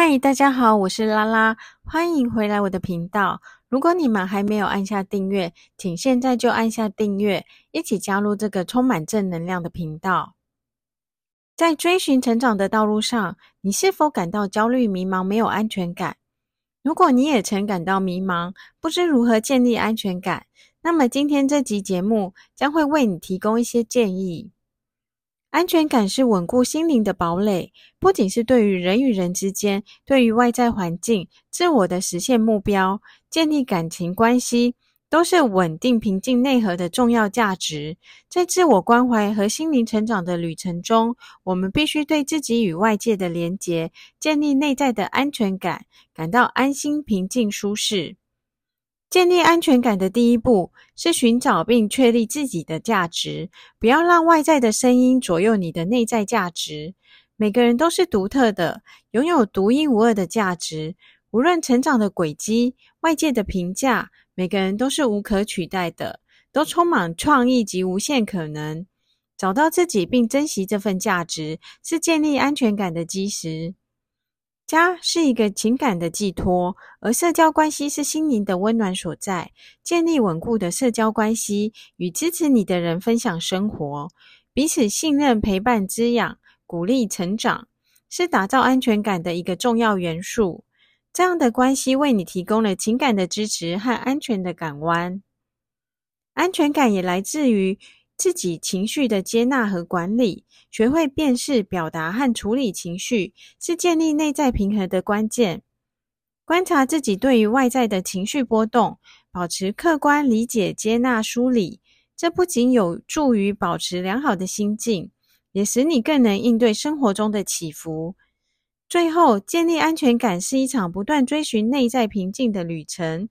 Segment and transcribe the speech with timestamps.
[0.00, 3.42] 嗨，大家好，我是拉拉，欢迎回来我的频道。
[3.68, 10.36] 如果你们还没有按下订阅，请现在就按下订阅，一起加入这个充满正能量的频道。
[11.56, 16.16] 在追寻成长的道路上，你是否感到焦虑、迷茫、没有安全感？
[16.84, 20.46] 如果你也曾感到迷茫，不知如何建立安全感，
[20.80, 24.52] 那么今天这集节目将会为你提供一些建议。
[25.50, 34.74] 安全感是稳固心灵的堡垒，不仅是对于人与人之间，对于外在环境、自我的实现目标、建立感情关系，
[35.08, 37.96] 都是稳定平静内核的重要价值。
[38.28, 48.16] 在自我关怀和心灵成长的旅程中，我们必须对自己与外界的连结，建立内在的安全感，感到安心、平静、舒适。
[49.10, 53.48] 建立安全感的第一步是寻找并确立自己的价值，
[53.78, 56.94] 不要让外在的声音左右你的内在价值。
[57.36, 60.94] 每个人都是独特的，拥有独一无二的价值。
[61.30, 66.20] 无论成长的轨迹、外界的评价，每个人都是无可取代的，
[66.52, 68.86] 都充满创意及无限可能。
[69.38, 73.74] 找到自己并珍惜这份价值，是建立安全感的基石。
[74.68, 79.50] 家是一个情感的寄托，而社交关系是心灵的温暖所在。
[79.82, 84.10] 建立稳固的社交关系，与支持你的人分享生活，
[84.52, 87.66] 彼此信任、陪伴、滋养、鼓励成长，
[88.10, 90.64] 是打造安全感的一个重要元素。
[91.14, 95.22] 这样的关系为你提供了情感的支持和安全的港湾。
[96.34, 97.78] 安全感也来自于
[98.18, 105.62] 自己情绪的接纳和管理，学会辨识、表达和处理情绪，是建立内在平衡的关键。
[106.44, 108.98] 观察自己对于外在的情绪波动，
[109.30, 111.80] 保持客观、理解、接纳、梳理，
[112.16, 115.12] 这不仅有助于保持良好的心境，
[115.52, 118.16] 也使你更能应对生活中的起伏。
[118.88, 123.28] 最后，建立安全感是一场不断追寻内在平静的旅程。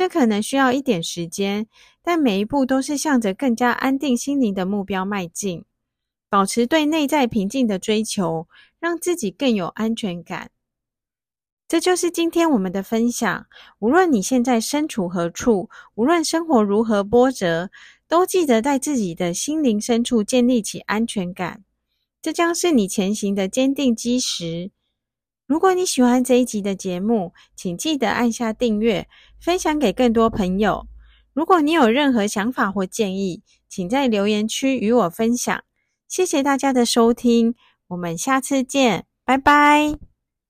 [0.00, 1.66] 这可能需要一点时间，
[2.02, 5.66] 但每一步都是向着更加安定心灵的目标迈进。
[6.30, 8.48] 保持对内在平静的追求，
[8.78, 10.50] 让自己更有安全感。
[11.68, 13.46] 这就是今天我们的分享。
[13.78, 17.68] 无论你现在身处何处，无论生活如何波折，
[18.08, 21.62] 都记得在自己的心灵深处建立起安全感。
[22.22, 24.70] 这将是你前行的坚定基石。
[25.50, 29.08] 如果你喜欢这一集的节目，请记得按下订阅，
[29.40, 30.86] 分享给更多朋友。
[31.32, 35.64] 如果你有任何想法或建议，请在留言区与我分享。
[36.06, 37.56] 谢谢大家的收听，
[37.88, 40.09] 我们下次见，拜拜。